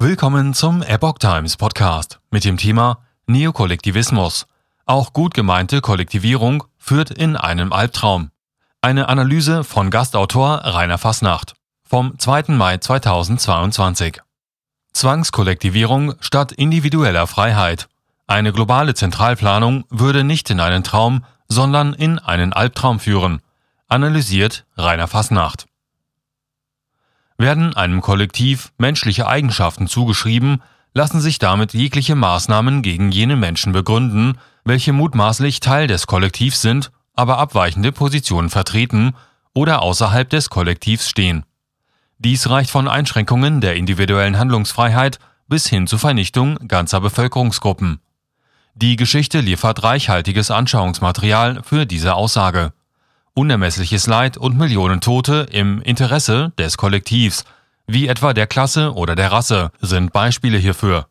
Willkommen 0.00 0.54
zum 0.54 0.84
Epoch 0.84 1.18
Times 1.18 1.56
Podcast 1.56 2.20
mit 2.30 2.44
dem 2.44 2.56
Thema 2.56 3.00
Neokollektivismus. 3.26 4.46
Auch 4.86 5.12
gut 5.12 5.34
gemeinte 5.34 5.80
Kollektivierung 5.80 6.62
führt 6.78 7.10
in 7.10 7.36
einen 7.36 7.72
Albtraum. 7.72 8.30
Eine 8.80 9.08
Analyse 9.08 9.64
von 9.64 9.90
Gastautor 9.90 10.58
Rainer 10.58 10.98
Fassnacht 10.98 11.54
vom 11.82 12.16
2. 12.16 12.44
Mai 12.52 12.78
2022. 12.78 14.20
Zwangskollektivierung 14.92 16.14
statt 16.20 16.52
individueller 16.52 17.26
Freiheit. 17.26 17.88
Eine 18.28 18.52
globale 18.52 18.94
Zentralplanung 18.94 19.84
würde 19.90 20.22
nicht 20.22 20.48
in 20.50 20.60
einen 20.60 20.84
Traum, 20.84 21.24
sondern 21.48 21.92
in 21.92 22.20
einen 22.20 22.52
Albtraum 22.52 23.00
führen, 23.00 23.42
analysiert 23.88 24.64
Rainer 24.76 25.08
Fassnacht. 25.08 25.67
Werden 27.38 27.74
einem 27.76 28.00
Kollektiv 28.00 28.72
menschliche 28.78 29.28
Eigenschaften 29.28 29.86
zugeschrieben, 29.86 30.60
lassen 30.92 31.20
sich 31.20 31.38
damit 31.38 31.72
jegliche 31.72 32.16
Maßnahmen 32.16 32.82
gegen 32.82 33.12
jene 33.12 33.36
Menschen 33.36 33.72
begründen, 33.72 34.38
welche 34.64 34.92
mutmaßlich 34.92 35.60
Teil 35.60 35.86
des 35.86 36.08
Kollektivs 36.08 36.60
sind, 36.60 36.90
aber 37.14 37.38
abweichende 37.38 37.92
Positionen 37.92 38.50
vertreten 38.50 39.14
oder 39.54 39.82
außerhalb 39.82 40.28
des 40.28 40.50
Kollektivs 40.50 41.08
stehen. 41.08 41.44
Dies 42.18 42.50
reicht 42.50 42.70
von 42.70 42.88
Einschränkungen 42.88 43.60
der 43.60 43.76
individuellen 43.76 44.36
Handlungsfreiheit 44.36 45.20
bis 45.46 45.68
hin 45.68 45.86
zur 45.86 46.00
Vernichtung 46.00 46.58
ganzer 46.66 47.00
Bevölkerungsgruppen. 47.00 48.00
Die 48.74 48.96
Geschichte 48.96 49.40
liefert 49.40 49.84
reichhaltiges 49.84 50.50
Anschauungsmaterial 50.50 51.62
für 51.62 51.86
diese 51.86 52.14
Aussage 52.14 52.72
unermessliches 53.38 54.08
Leid 54.08 54.36
und 54.36 54.58
Millionen 54.58 55.00
Tote 55.00 55.46
im 55.52 55.80
Interesse 55.82 56.52
des 56.58 56.76
Kollektivs, 56.76 57.44
wie 57.86 58.08
etwa 58.08 58.34
der 58.34 58.48
Klasse 58.48 58.92
oder 58.94 59.14
der 59.14 59.30
Rasse, 59.30 59.70
sind 59.80 60.12
Beispiele 60.12 60.58
hierfür. 60.58 61.06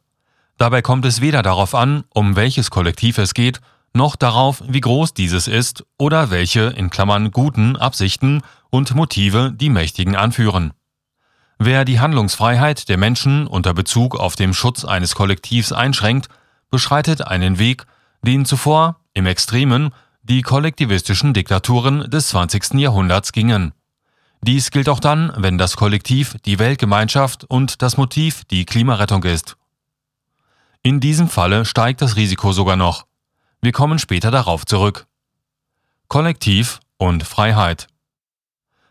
Dabei 0.58 0.82
kommt 0.82 1.06
es 1.06 1.22
weder 1.22 1.42
darauf 1.42 1.74
an, 1.74 2.04
um 2.14 2.36
welches 2.36 2.70
Kollektiv 2.70 3.18
es 3.18 3.34
geht, 3.34 3.62
noch 3.94 4.18
darauf, 4.18 4.62
wie 4.68 4.82
groß 4.82 5.14
dieses 5.14 5.48
ist 5.48 5.86
oder 5.98 6.30
welche 6.30 6.64
in 6.64 6.90
Klammern 6.90 7.32
guten 7.32 7.78
Absichten 7.78 8.42
und 8.70 8.94
Motive 8.94 9.54
die 9.56 9.70
Mächtigen 9.70 10.18
anführen. 10.18 10.74
Wer 11.60 11.86
die 11.86 12.02
Handlungsfreiheit 12.02 12.90
der 12.90 12.98
Menschen 12.98 13.48
unter 13.48 13.74
Bezug 13.74 14.20
auf 14.20 14.36
den 14.36 14.54
Schutz 14.54 14.84
eines 14.84 15.16
Kollektivs 15.16 15.72
einschränkt, 15.72 16.28
beschreitet 16.70 17.26
einen 17.26 17.58
Weg, 17.58 17.86
den 18.22 18.44
zuvor 18.44 18.98
im 19.14 19.26
Extremen 19.28 19.94
die 20.28 20.42
kollektivistischen 20.42 21.34
Diktaturen 21.34 22.10
des 22.10 22.30
20. 22.30 22.74
Jahrhunderts 22.74 23.32
gingen. 23.32 23.72
Dies 24.42 24.72
gilt 24.72 24.90
auch 24.90 25.00
dann, 25.00 25.32
wenn 25.38 25.58
das 25.58 25.78
Kollektiv 25.78 26.36
die 26.46 26.60
Weltgemeinschaft 26.60 27.46
und 27.46 27.82
das 27.82 27.96
Motiv 27.96 28.44
die 28.46 28.66
Klimarettung 28.66 29.24
ist. 29.24 29.56
In 30.84 31.00
diesem 31.00 31.30
Falle 31.30 31.64
steigt 31.64 32.02
das 32.02 32.18
Risiko 32.18 32.52
sogar 32.52 32.76
noch. 32.76 33.06
Wir 33.62 33.72
kommen 33.72 34.00
später 34.00 34.30
darauf 34.30 34.66
zurück. 34.66 35.08
Kollektiv 36.10 36.82
und 36.98 37.24
Freiheit. 37.24 37.88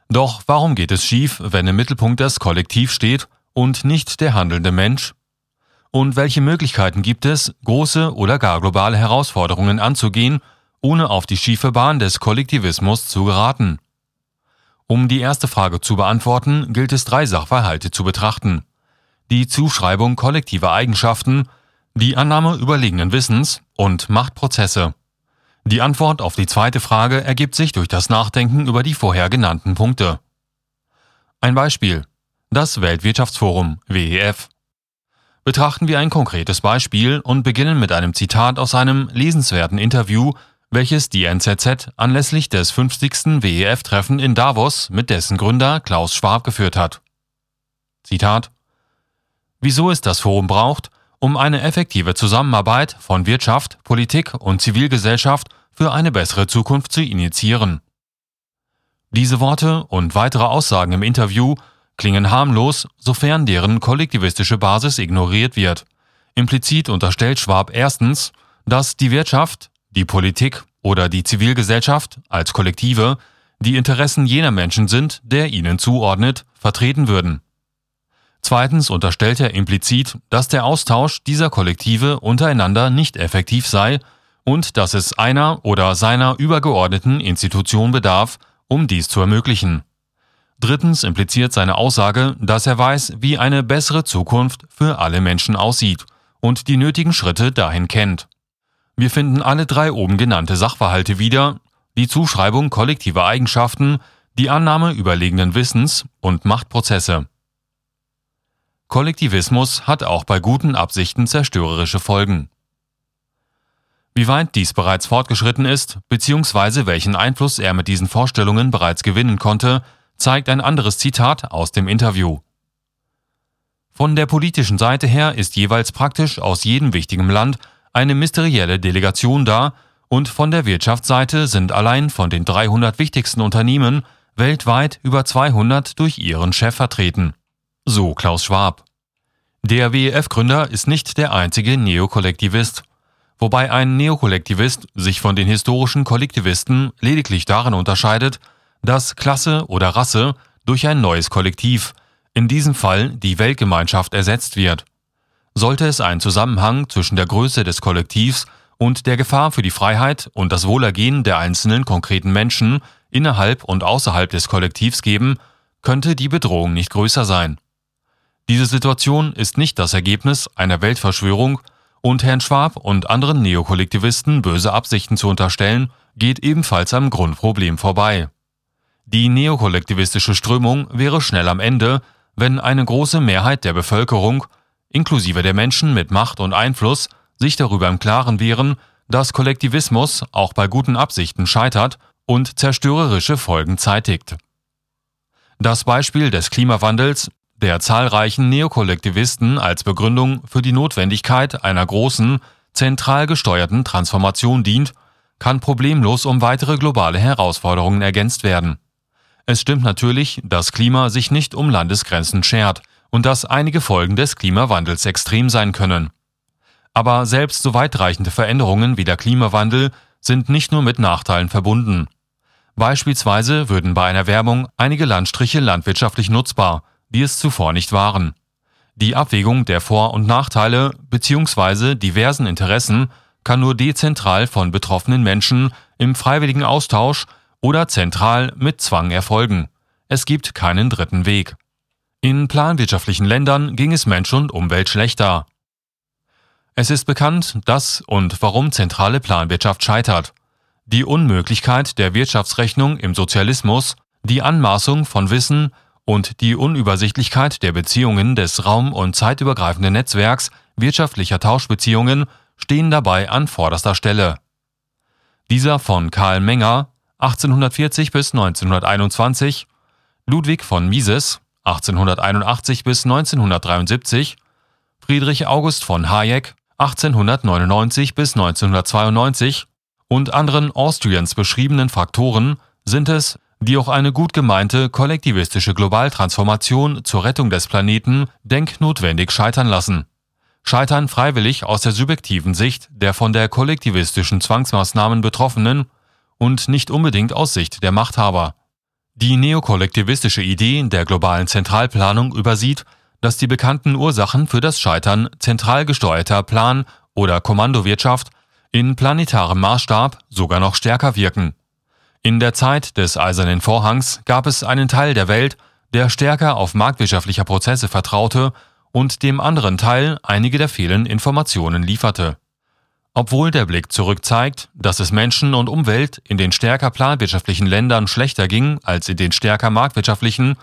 Doch 0.09 0.43
warum 0.47 0.75
geht 0.75 0.91
es 0.91 1.05
schief, 1.05 1.41
wenn 1.45 1.67
im 1.67 1.77
Mittelpunkt 1.77 2.19
das 2.19 2.41
Kollektiv 2.41 2.91
steht 2.91 3.29
und 3.53 3.85
nicht 3.85 4.21
der 4.23 4.33
handelnde 4.33 4.73
Mensch? 4.73 5.13
Und 5.91 6.17
welche 6.17 6.41
Möglichkeiten 6.41 7.03
gibt 7.03 7.27
es, 7.27 7.55
große 7.65 8.15
oder 8.15 8.39
gar 8.39 8.61
globale 8.63 8.97
Herausforderungen 8.97 9.81
anzugehen 9.81 10.41
ohne 10.81 11.11
auf 11.11 11.27
die 11.27 11.37
schiefe 11.37 11.73
Bahn 11.73 11.99
des 11.99 12.21
Kollektivismus 12.21 13.09
zu 13.09 13.25
geraten? 13.25 13.79
Um 14.87 15.09
die 15.09 15.21
erste 15.21 15.49
Frage 15.49 15.81
zu 15.81 15.97
beantworten, 15.97 16.73
gilt 16.73 16.93
es 16.93 17.05
drei 17.05 17.27
Sachverhalte 17.27 17.91
zu 17.91 18.05
betrachten. 18.05 18.65
Die 19.31 19.49
Zuschreibung 19.49 20.15
kollektiver 20.15 20.73
Eigenschaften, 20.73 21.49
die 21.95 22.17
Annahme 22.17 22.55
überlegenen 22.57 23.11
Wissens 23.11 23.63
und 23.77 24.09
Machtprozesse. 24.09 24.95
Die 25.65 25.83
Antwort 25.83 26.23
auf 26.23 26.37
die 26.37 26.47
zweite 26.47 26.79
Frage 26.79 27.25
ergibt 27.25 27.57
sich 27.57 27.73
durch 27.73 27.89
das 27.89 28.09
Nachdenken 28.09 28.69
über 28.69 28.85
die 28.85 28.95
vorher 28.95 29.29
genannten 29.29 29.75
Punkte. 29.75 30.21
Ein 31.41 31.57
Beispiel. 31.57 32.05
Das 32.51 32.81
Weltwirtschaftsforum 32.81 33.81
WEF. 33.89 34.49
Betrachten 35.43 35.89
wir 35.89 35.99
ein 35.99 36.11
konkretes 36.11 36.61
Beispiel 36.61 37.19
und 37.21 37.43
beginnen 37.43 37.81
mit 37.81 37.91
einem 37.91 38.15
Zitat 38.15 38.61
aus 38.61 38.77
einem 38.77 39.09
lesenswerten 39.13 39.79
Interview 39.79 40.33
welches 40.77 41.09
die 41.09 41.25
NZZ 41.25 41.89
anlässlich 41.97 42.51
des 42.51 42.71
50. 42.71 43.43
WEF-Treffen 43.43 44.19
in 44.19 44.35
Davos 44.35 44.91
mit 44.91 45.09
dessen 45.09 45.39
Gründer 45.39 45.81
Klaus 45.81 46.15
Schwab 46.15 46.45
geführt 46.45 46.77
hat. 46.77 47.01
Zitat 48.03 48.51
Wieso 49.59 49.91
es 49.91 50.03
das 50.03 50.21
Forum 50.21 50.49
braucht, 50.49 50.91
um 51.19 51.39
eine 51.39 51.63
effektive 51.63 52.13
Zusammenarbeit 52.13 52.95
von 53.01 53.25
Wirtschaft, 53.25 53.79
Politik 53.85 54.35
und 54.35 54.61
Zivilgesellschaft 54.61 55.49
für 55.73 55.93
eine 55.93 56.13
bessere 56.13 56.47
Zukunft 56.47 56.93
zu 56.93 57.01
initiieren. 57.01 57.81
Diese 59.13 59.41
Worte 59.41 59.85
und 59.85 60.15
weitere 60.15 60.45
Aussagen 60.45 60.93
im 60.93 61.03
Interview 61.03 61.55
klingen 61.97 62.31
harmlos, 62.31 62.87
sofern 62.99 63.47
deren 63.47 63.81
kollektivistische 63.81 64.59
Basis 64.59 64.99
ignoriert 64.99 65.57
wird. 65.57 65.87
Implizit 66.35 66.91
unterstellt 66.91 67.39
Schwab 67.39 67.75
erstens, 67.75 68.33
dass 68.67 68.99
die 68.99 69.11
Wirtschaft, 69.11 69.71
die 69.97 70.05
Politik 70.05 70.65
oder 70.83 71.09
die 71.09 71.25
Zivilgesellschaft 71.25 72.21
als 72.29 72.53
Kollektive 72.53 73.19
die 73.59 73.77
Interessen 73.77 74.27
jener 74.27 74.51
Menschen 74.51 74.87
sind, 74.87 75.21
der 75.25 75.53
ihnen 75.53 75.79
zuordnet, 75.79 76.45
vertreten 76.55 77.09
würden. 77.09 77.41
Zweitens 78.43 78.91
unterstellt 78.91 79.41
er 79.41 79.55
implizit, 79.55 80.19
dass 80.31 80.47
der 80.47 80.65
Austausch 80.65 81.25
dieser 81.25 81.51
Kollektive 81.51 82.21
untereinander 82.21 82.91
nicht 82.91 83.17
effektiv 83.17 83.67
sei 83.67 83.99
und 84.45 84.77
dass 84.77 84.95
es 84.95 85.19
einer 85.19 85.65
oder 85.65 85.97
seiner 85.97 86.37
übergeordneten 86.39 87.21
Institution 87.21 87.91
bedarf, 87.91 88.39
um 88.69 88.87
dies 88.87 89.09
zu 89.09 89.21
ermöglichen. 89.21 89.83
Drittens 90.61 91.03
impliziert 91.03 91.53
seine 91.53 91.77
Aussage, 91.77 92.37
dass 92.41 92.67
er 92.67 92.79
weiß, 92.79 93.15
wie 93.19 93.37
eine 93.37 93.63
bessere 93.63 94.05
Zukunft 94.05 94.63
für 94.69 94.99
alle 94.99 95.21
Menschen 95.21 95.57
aussieht 95.57 96.07
und 96.41 96.69
die 96.69 96.77
nötigen 96.77 97.13
Schritte 97.13 97.51
dahin 97.53 97.89
kennt. 97.89 98.29
Wir 98.97 99.11
finden 99.11 99.43
alle 99.43 99.67
drei 99.67 99.93
oben 99.93 100.17
genannte 100.17 100.57
Sachverhalte 100.57 101.19
wieder, 101.19 101.61
die 101.99 102.09
Zuschreibung 102.09 102.71
kollektiver 102.71 103.27
Eigenschaften, 103.27 103.99
die 104.39 104.49
Annahme 104.49 104.93
überlegenen 104.93 105.55
Wissens 105.55 106.07
und 106.21 106.47
Machtprozesse. 106.47 107.27
Kollektivismus 108.89 109.87
hat 109.87 110.03
auch 110.03 110.25
bei 110.25 110.41
guten 110.41 110.77
Absichten 110.77 111.27
zerstörerische 111.27 112.01
Folgen. 112.01 112.49
Wie 114.15 114.29
weit 114.29 114.55
dies 114.55 114.73
bereits 114.73 115.05
fortgeschritten 115.07 115.67
ist, 115.67 115.99
beziehungsweise 116.09 116.87
welchen 116.87 117.17
Einfluss 117.17 117.59
er 117.59 117.75
mit 117.75 117.89
diesen 117.89 118.09
Vorstellungen 118.09 118.71
bereits 118.71 119.03
gewinnen 119.03 119.39
konnte, 119.39 119.83
zeigt 120.17 120.49
ein 120.49 120.63
anderes 120.63 120.97
Zitat 120.97 121.51
aus 121.51 121.71
dem 121.71 121.87
Interview. 121.87 122.39
Von 123.93 124.17
der 124.17 124.25
politischen 124.25 124.79
Seite 124.79 125.07
her 125.07 125.35
ist 125.35 125.57
jeweils 125.57 125.93
praktisch 125.93 126.39
aus 126.39 126.65
jedem 126.65 126.95
wichtigen 126.95 127.29
Land 127.29 127.59
eine 127.97 128.15
mysterielle 128.15 128.79
Delegation 128.79 129.47
da 129.47 129.73
und 130.09 130.29
von 130.29 130.51
der 130.51 130.67
Wirtschaftsseite 130.67 131.47
sind 131.47 131.73
allein 131.73 132.11
von 132.11 132.29
den 132.29 132.45
300 132.45 132.99
wichtigsten 132.99 133.41
Unternehmen 133.41 134.05
weltweit 134.37 135.01
über 135.03 135.25
200 135.25 135.99
durch 135.99 136.19
ihren 136.19 136.53
Chef 136.53 136.75
vertreten. 136.75 137.33
So 137.87 138.15
Klaus 138.15 138.45
Schwab. 138.45 138.85
Der 139.63 139.95
WEF-Gründer 139.95 140.71
ist 140.71 140.87
nicht 140.87 141.17
der 141.17 141.33
einzige 141.33 141.79
Neokollektivist, 141.79 142.83
wobei 143.39 143.73
ein 143.73 143.97
Neokollektivist 143.97 144.89
sich 144.95 145.23
von 145.23 145.35
den 145.35 145.49
historischen 145.49 146.05
Kollektivisten 146.05 146.93
lediglich 147.01 147.47
darin 147.47 147.73
unterscheidet, 147.73 148.41
dass 148.83 149.17
Klasse 149.17 149.65
oder 149.69 149.89
Rasse 149.89 150.35
durch 150.67 150.87
ein 150.87 151.01
neues 151.01 151.31
Kollektiv, 151.31 151.95
in 152.35 152.47
diesem 152.47 152.75
Fall 152.75 153.09
die 153.09 153.39
Weltgemeinschaft, 153.39 154.13
ersetzt 154.13 154.57
wird. 154.57 154.85
Sollte 155.59 155.87
es 155.87 156.03
einen 156.03 156.21
Zusammenhang 156.21 156.91
zwischen 156.91 157.17
der 157.17 157.25
Größe 157.25 157.65
des 157.65 157.81
Kollektivs 157.81 158.45
und 158.77 159.07
der 159.07 159.17
Gefahr 159.17 159.51
für 159.51 159.63
die 159.63 159.71
Freiheit 159.71 160.31
und 160.35 160.53
das 160.53 160.67
Wohlergehen 160.67 161.25
der 161.25 161.39
einzelnen 161.39 161.87
konkreten 161.87 162.31
Menschen 162.31 162.81
innerhalb 163.09 163.65
und 163.65 163.83
außerhalb 163.83 164.29
des 164.29 164.49
Kollektivs 164.49 165.01
geben, 165.01 165.39
könnte 165.81 166.15
die 166.15 166.29
Bedrohung 166.29 166.75
nicht 166.75 166.91
größer 166.91 167.25
sein. 167.25 167.57
Diese 168.51 168.67
Situation 168.67 169.33
ist 169.33 169.57
nicht 169.57 169.79
das 169.79 169.95
Ergebnis 169.95 170.47
einer 170.57 170.83
Weltverschwörung 170.83 171.59
und 172.03 172.23
Herrn 172.23 172.43
Schwab 172.43 172.77
und 172.77 173.09
anderen 173.09 173.41
Neokollektivisten 173.41 174.43
böse 174.43 174.75
Absichten 174.75 175.17
zu 175.17 175.27
unterstellen, 175.27 175.91
geht 176.17 176.41
ebenfalls 176.41 176.93
am 176.93 177.09
Grundproblem 177.09 177.79
vorbei. 177.79 178.29
Die 179.07 179.31
neokollektivistische 179.31 180.35
Strömung 180.35 180.87
wäre 180.93 181.23
schnell 181.23 181.49
am 181.49 181.61
Ende, 181.61 182.03
wenn 182.35 182.61
eine 182.61 182.85
große 182.85 183.23
Mehrheit 183.23 183.65
der 183.65 183.73
Bevölkerung 183.73 184.45
inklusive 184.91 185.43
der 185.43 185.55
Menschen 185.55 185.95
mit 185.95 186.11
Macht 186.11 186.41
und 186.41 186.53
Einfluss, 186.53 187.09
sich 187.37 187.57
darüber 187.57 187.89
im 187.89 187.99
Klaren 187.99 188.41
wären, 188.41 188.77
dass 189.09 189.33
Kollektivismus 189.33 190.25
auch 190.33 190.53
bei 190.53 190.69
guten 190.69 190.97
Absichten 190.97 191.47
scheitert 191.47 191.99
und 192.27 192.59
zerstörerische 192.59 193.37
Folgen 193.37 193.79
zeitigt. 193.79 194.37
Das 195.59 195.85
Beispiel 195.85 196.31
des 196.31 196.51
Klimawandels, 196.51 197.31
der 197.57 197.81
zahlreichen 197.81 198.49
Neokollektivisten 198.49 199.59
als 199.59 199.85
Begründung 199.85 200.43
für 200.47 200.61
die 200.61 200.73
Notwendigkeit 200.73 201.65
einer 201.65 201.87
großen, 201.87 202.41
zentral 202.73 203.27
gesteuerten 203.27 203.85
Transformation 203.85 204.63
dient, 204.63 204.93
kann 205.39 205.61
problemlos 205.61 206.27
um 206.27 206.43
weitere 206.43 206.77
globale 206.77 207.19
Herausforderungen 207.19 208.03
ergänzt 208.03 208.43
werden. 208.43 208.79
Es 209.47 209.61
stimmt 209.61 209.85
natürlich, 209.85 210.41
dass 210.45 210.73
Klima 210.73 211.09
sich 211.09 211.31
nicht 211.31 211.55
um 211.55 211.71
Landesgrenzen 211.71 212.43
schert 212.43 212.83
und 213.11 213.27
dass 213.27 213.45
einige 213.45 213.81
Folgen 213.81 214.17
des 214.17 214.37
Klimawandels 214.37 215.07
extrem 215.07 215.49
sein 215.49 215.73
können. 215.73 216.11
Aber 216.95 217.27
selbst 217.27 217.63
so 217.63 217.75
weitreichende 217.75 218.31
Veränderungen 218.31 218.97
wie 218.97 219.05
der 219.05 219.17
Klimawandel 219.17 219.91
sind 220.21 220.49
nicht 220.49 220.73
nur 220.73 220.83
mit 220.83 220.99
Nachteilen 220.99 221.49
verbunden. 221.49 222.09
Beispielsweise 222.75 223.69
würden 223.69 223.95
bei 223.95 224.07
einer 224.07 224.27
Werbung 224.27 224.69
einige 224.77 225.05
Landstriche 225.05 225.61
landwirtschaftlich 225.61 226.31
nutzbar, 226.31 226.83
die 227.09 227.23
es 227.23 227.39
zuvor 227.39 227.73
nicht 227.73 227.93
waren. 227.93 228.35
Die 228.97 229.15
Abwägung 229.15 229.65
der 229.67 229.81
Vor- 229.81 230.15
und 230.15 230.27
Nachteile 230.27 230.93
bzw. 231.11 231.95
diversen 231.95 232.47
Interessen 232.47 233.11
kann 233.45 233.61
nur 233.61 233.75
dezentral 233.75 234.47
von 234.47 234.71
betroffenen 234.71 235.23
Menschen 235.23 235.73
im 235.99 236.15
freiwilligen 236.15 236.65
Austausch 236.65 237.27
oder 237.61 237.89
zentral 237.89 238.53
mit 238.57 238.81
Zwang 238.81 239.11
erfolgen. 239.11 239.69
Es 240.09 240.25
gibt 240.25 240.55
keinen 240.55 240.91
dritten 240.91 241.27
Weg. 241.27 241.57
In 242.27 242.49
planwirtschaftlichen 242.49 243.25
Ländern 243.25 243.77
ging 243.77 243.93
es 243.93 244.05
Mensch 244.05 244.33
und 244.33 244.51
Umwelt 244.51 244.89
schlechter. 244.89 245.47
Es 246.75 246.91
ist 246.91 247.05
bekannt, 247.05 247.61
dass 247.67 248.01
und 248.05 248.43
warum 248.43 248.73
zentrale 248.73 249.21
Planwirtschaft 249.21 249.85
scheitert. 249.85 250.35
Die 250.87 251.05
Unmöglichkeit 251.05 251.99
der 251.99 252.15
Wirtschaftsrechnung 252.15 252.97
im 252.99 253.15
Sozialismus, 253.15 253.95
die 254.25 254.43
Anmaßung 254.43 255.05
von 255.05 255.31
Wissen 255.31 255.73
und 256.05 256.41
die 256.41 256.57
Unübersichtlichkeit 256.57 257.63
der 257.63 257.71
Beziehungen 257.71 258.35
des 258.35 258.65
raum- 258.65 258.93
und 258.93 259.15
zeitübergreifenden 259.15 259.93
Netzwerks 259.93 260.51
wirtschaftlicher 260.75 261.39
Tauschbeziehungen 261.39 262.25
stehen 262.57 262.91
dabei 262.91 263.31
an 263.31 263.47
vorderster 263.47 263.95
Stelle. 263.95 264.41
Dieser 265.49 265.79
von 265.79 266.11
Karl 266.11 266.41
Menger 266.41 266.89
1840 267.19 268.11
bis 268.11 268.33
1921, 268.33 269.69
Ludwig 270.27 270.65
von 270.65 270.89
Mises 270.89 271.41
1881 271.67 272.85
bis 272.85 273.05
1973, 273.05 274.37
Friedrich 275.01 275.47
August 275.47 275.85
von 275.85 276.09
Hayek 276.11 276.55
1899 276.79 278.15
bis 278.15 278.35
1992 278.35 279.67
und 280.09 280.33
anderen 280.33 280.71
Austrians 280.73 281.35
beschriebenen 281.35 281.89
Faktoren 281.89 282.57
sind 282.85 283.09
es, 283.09 283.39
die 283.61 283.77
auch 283.77 283.89
eine 283.89 284.13
gut 284.13 284.33
gemeinte 284.33 284.89
kollektivistische 284.91 285.75
Globaltransformation 285.75 287.05
zur 287.05 287.25
Rettung 287.25 287.51
des 287.51 287.67
Planeten 287.67 288.27
denknotwendig 288.45 289.33
scheitern 289.33 289.67
lassen. 289.67 290.07
Scheitern 290.63 291.09
freiwillig 291.09 291.65
aus 291.65 291.81
der 291.81 291.93
subjektiven 291.93 292.55
Sicht 292.55 292.89
der 292.91 293.15
von 293.15 293.33
der 293.33 293.49
kollektivistischen 293.49 294.41
Zwangsmaßnahmen 294.41 295.21
Betroffenen 295.21 295.87
und 296.39 296.69
nicht 296.69 296.91
unbedingt 296.91 297.33
aus 297.33 297.55
Sicht 297.55 297.83
der 297.83 297.93
Machthaber. 297.93 298.55
Die 299.19 299.39
neokollektivistische 299.39 300.43
Idee 300.43 300.83
der 300.83 301.07
globalen 301.07 301.47
Zentralplanung 301.47 302.37
übersieht, 302.37 302.85
dass 303.23 303.39
die 303.39 303.47
bekannten 303.47 303.95
Ursachen 303.95 304.47
für 304.47 304.61
das 304.61 304.79
Scheitern 304.79 305.31
zentral 305.39 305.87
gesteuerter 305.87 306.43
Plan- 306.43 306.85
oder 307.15 307.41
Kommandowirtschaft 307.41 308.29
in 308.73 308.95
planetarem 308.95 309.59
Maßstab 309.59 310.19
sogar 310.29 310.61
noch 310.61 310.75
stärker 310.75 311.17
wirken. 311.17 311.55
In 312.23 312.41
der 312.41 312.53
Zeit 312.53 312.99
des 312.99 313.17
Eisernen 313.17 313.63
Vorhangs 313.63 314.21
gab 314.27 314.47
es 314.47 314.63
einen 314.63 314.87
Teil 314.87 315.15
der 315.15 315.29
Welt, 315.29 315.57
der 315.95 316.11
stärker 316.11 316.59
auf 316.59 316.75
marktwirtschaftlicher 316.75 317.45
Prozesse 317.45 317.89
vertraute 317.89 318.53
und 318.93 319.23
dem 319.23 319.41
anderen 319.41 319.79
Teil 319.79 320.19
einige 320.25 320.59
der 320.59 320.69
fehlenden 320.69 321.11
Informationen 321.11 321.83
lieferte. 321.83 322.37
Obwohl 323.19 323.51
der 323.51 323.65
Blick 323.65 323.93
zurück 323.93 324.27
zeigt, 324.27 324.69
dass 324.75 325.01
es 325.01 325.11
Menschen 325.11 325.55
und 325.55 325.71
Umwelt 325.71 326.21
in 326.29 326.37
den 326.37 326.53
stärker 326.53 326.91
planwirtschaftlichen 326.91 327.67
Ländern 327.67 328.09
schlechter 328.09 328.47
ging 328.47 328.79
als 328.83 329.09
in 329.09 329.17
den 329.17 329.33
stärker 329.33 329.71
marktwirtschaftlichen, 329.71 330.57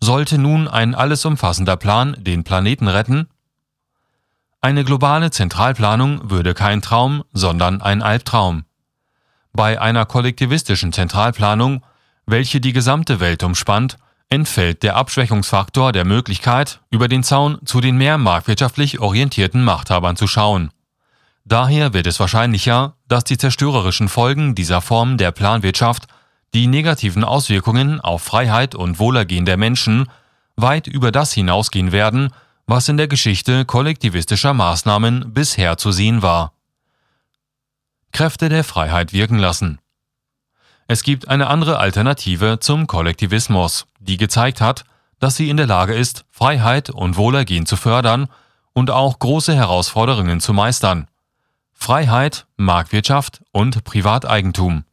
sollte 0.00 0.36
nun 0.36 0.66
ein 0.66 0.96
alles 0.96 1.24
umfassender 1.24 1.76
Plan 1.76 2.16
den 2.18 2.42
Planeten 2.42 2.88
retten? 2.88 3.28
Eine 4.60 4.82
globale 4.82 5.30
Zentralplanung 5.30 6.28
würde 6.28 6.52
kein 6.52 6.82
Traum, 6.82 7.22
sondern 7.32 7.80
ein 7.80 8.02
Albtraum. 8.02 8.64
Bei 9.52 9.80
einer 9.80 10.04
kollektivistischen 10.04 10.92
Zentralplanung, 10.92 11.84
welche 12.26 12.60
die 12.60 12.72
gesamte 12.72 13.20
Welt 13.20 13.44
umspannt, 13.44 13.98
entfällt 14.28 14.82
der 14.82 14.96
Abschwächungsfaktor 14.96 15.92
der 15.92 16.04
Möglichkeit, 16.04 16.80
über 16.90 17.06
den 17.06 17.22
Zaun 17.22 17.60
zu 17.64 17.80
den 17.80 17.96
mehr 17.96 18.18
marktwirtschaftlich 18.18 18.98
orientierten 18.98 19.62
Machthabern 19.62 20.16
zu 20.16 20.26
schauen. 20.26 20.72
Daher 21.50 21.92
wird 21.92 22.06
es 22.06 22.20
wahrscheinlicher, 22.20 22.94
dass 23.08 23.24
die 23.24 23.36
zerstörerischen 23.36 24.08
Folgen 24.08 24.54
dieser 24.54 24.80
Form 24.80 25.16
der 25.18 25.32
Planwirtschaft 25.32 26.06
die 26.54 26.68
negativen 26.68 27.24
Auswirkungen 27.24 28.00
auf 28.00 28.22
Freiheit 28.22 28.76
und 28.76 29.00
Wohlergehen 29.00 29.44
der 29.44 29.56
Menschen 29.56 30.08
weit 30.54 30.86
über 30.86 31.10
das 31.10 31.32
hinausgehen 31.32 31.90
werden, 31.90 32.32
was 32.66 32.88
in 32.88 32.96
der 32.96 33.08
Geschichte 33.08 33.64
kollektivistischer 33.64 34.54
Maßnahmen 34.54 35.34
bisher 35.34 35.76
zu 35.76 35.90
sehen 35.90 36.22
war. 36.22 36.52
Kräfte 38.12 38.48
der 38.48 38.62
Freiheit 38.62 39.12
wirken 39.12 39.38
lassen. 39.40 39.80
Es 40.86 41.02
gibt 41.02 41.26
eine 41.26 41.48
andere 41.48 41.80
Alternative 41.80 42.60
zum 42.60 42.86
Kollektivismus, 42.86 43.86
die 43.98 44.18
gezeigt 44.18 44.60
hat, 44.60 44.84
dass 45.18 45.34
sie 45.34 45.50
in 45.50 45.56
der 45.56 45.66
Lage 45.66 45.94
ist, 45.94 46.24
Freiheit 46.30 46.90
und 46.90 47.16
Wohlergehen 47.16 47.66
zu 47.66 47.76
fördern 47.76 48.28
und 48.72 48.92
auch 48.92 49.18
große 49.18 49.52
Herausforderungen 49.52 50.38
zu 50.38 50.52
meistern. 50.52 51.08
Freiheit, 51.82 52.46
Marktwirtschaft 52.58 53.40
und 53.52 53.84
Privateigentum. 53.84 54.84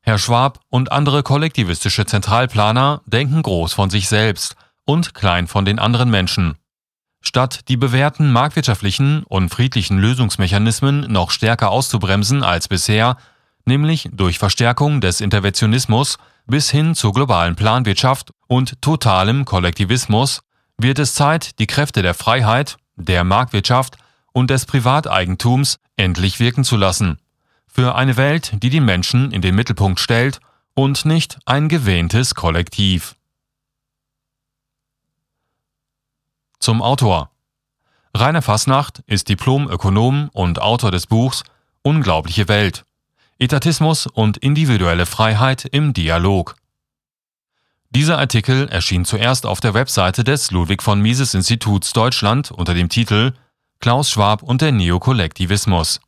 Herr 0.00 0.18
Schwab 0.18 0.60
und 0.70 0.90
andere 0.90 1.22
kollektivistische 1.22 2.06
Zentralplaner 2.06 3.02
denken 3.04 3.42
groß 3.42 3.74
von 3.74 3.90
sich 3.90 4.08
selbst 4.08 4.56
und 4.86 5.14
klein 5.14 5.46
von 5.46 5.66
den 5.66 5.78
anderen 5.78 6.10
Menschen. 6.10 6.54
Statt 7.20 7.68
die 7.68 7.76
bewährten 7.76 8.32
marktwirtschaftlichen 8.32 9.22
und 9.24 9.50
friedlichen 9.50 9.98
Lösungsmechanismen 9.98 11.12
noch 11.12 11.30
stärker 11.30 11.70
auszubremsen 11.70 12.42
als 12.42 12.68
bisher, 12.68 13.18
nämlich 13.66 14.08
durch 14.12 14.38
Verstärkung 14.38 15.02
des 15.02 15.20
Interventionismus 15.20 16.16
bis 16.46 16.70
hin 16.70 16.94
zur 16.94 17.12
globalen 17.12 17.54
Planwirtschaft 17.54 18.32
und 18.46 18.80
totalem 18.80 19.44
Kollektivismus, 19.44 20.40
wird 20.78 20.98
es 20.98 21.14
Zeit, 21.14 21.58
die 21.58 21.66
Kräfte 21.66 22.00
der 22.00 22.14
Freiheit, 22.14 22.78
der 22.96 23.24
Marktwirtschaft 23.24 23.98
und 24.36 24.50
des 24.50 24.66
Privateigentums 24.66 25.78
endlich 25.96 26.40
wirken 26.40 26.62
zu 26.62 26.76
lassen 26.76 27.18
für 27.66 27.94
eine 27.94 28.18
Welt, 28.18 28.52
die 28.62 28.68
die 28.68 28.82
Menschen 28.82 29.32
in 29.32 29.40
den 29.40 29.54
Mittelpunkt 29.54 29.98
stellt 29.98 30.40
und 30.74 31.06
nicht 31.06 31.38
ein 31.46 31.70
gewähntes 31.70 32.34
Kollektiv. 32.34 33.16
Zum 36.60 36.82
Autor. 36.82 37.30
Rainer 38.14 38.42
Fassnacht 38.42 39.02
ist 39.06 39.30
Diplom-Ökonom 39.30 40.28
und 40.34 40.60
Autor 40.60 40.90
des 40.90 41.06
Buchs 41.06 41.42
Unglaubliche 41.80 42.46
Welt. 42.46 42.84
Etatismus 43.38 44.06
und 44.06 44.36
individuelle 44.36 45.06
Freiheit 45.06 45.64
im 45.64 45.94
Dialog. 45.94 46.56
Dieser 47.88 48.18
Artikel 48.18 48.68
erschien 48.68 49.06
zuerst 49.06 49.46
auf 49.46 49.60
der 49.60 49.72
Webseite 49.72 50.24
des 50.24 50.50
Ludwig 50.50 50.82
von 50.82 51.00
Mises 51.00 51.32
Instituts 51.32 51.94
Deutschland 51.94 52.50
unter 52.50 52.74
dem 52.74 52.90
Titel 52.90 53.32
Klaus 53.80 54.10
Schwab 54.10 54.42
und 54.42 54.62
der 54.62 54.72
Neokollektivismus. 54.72 56.00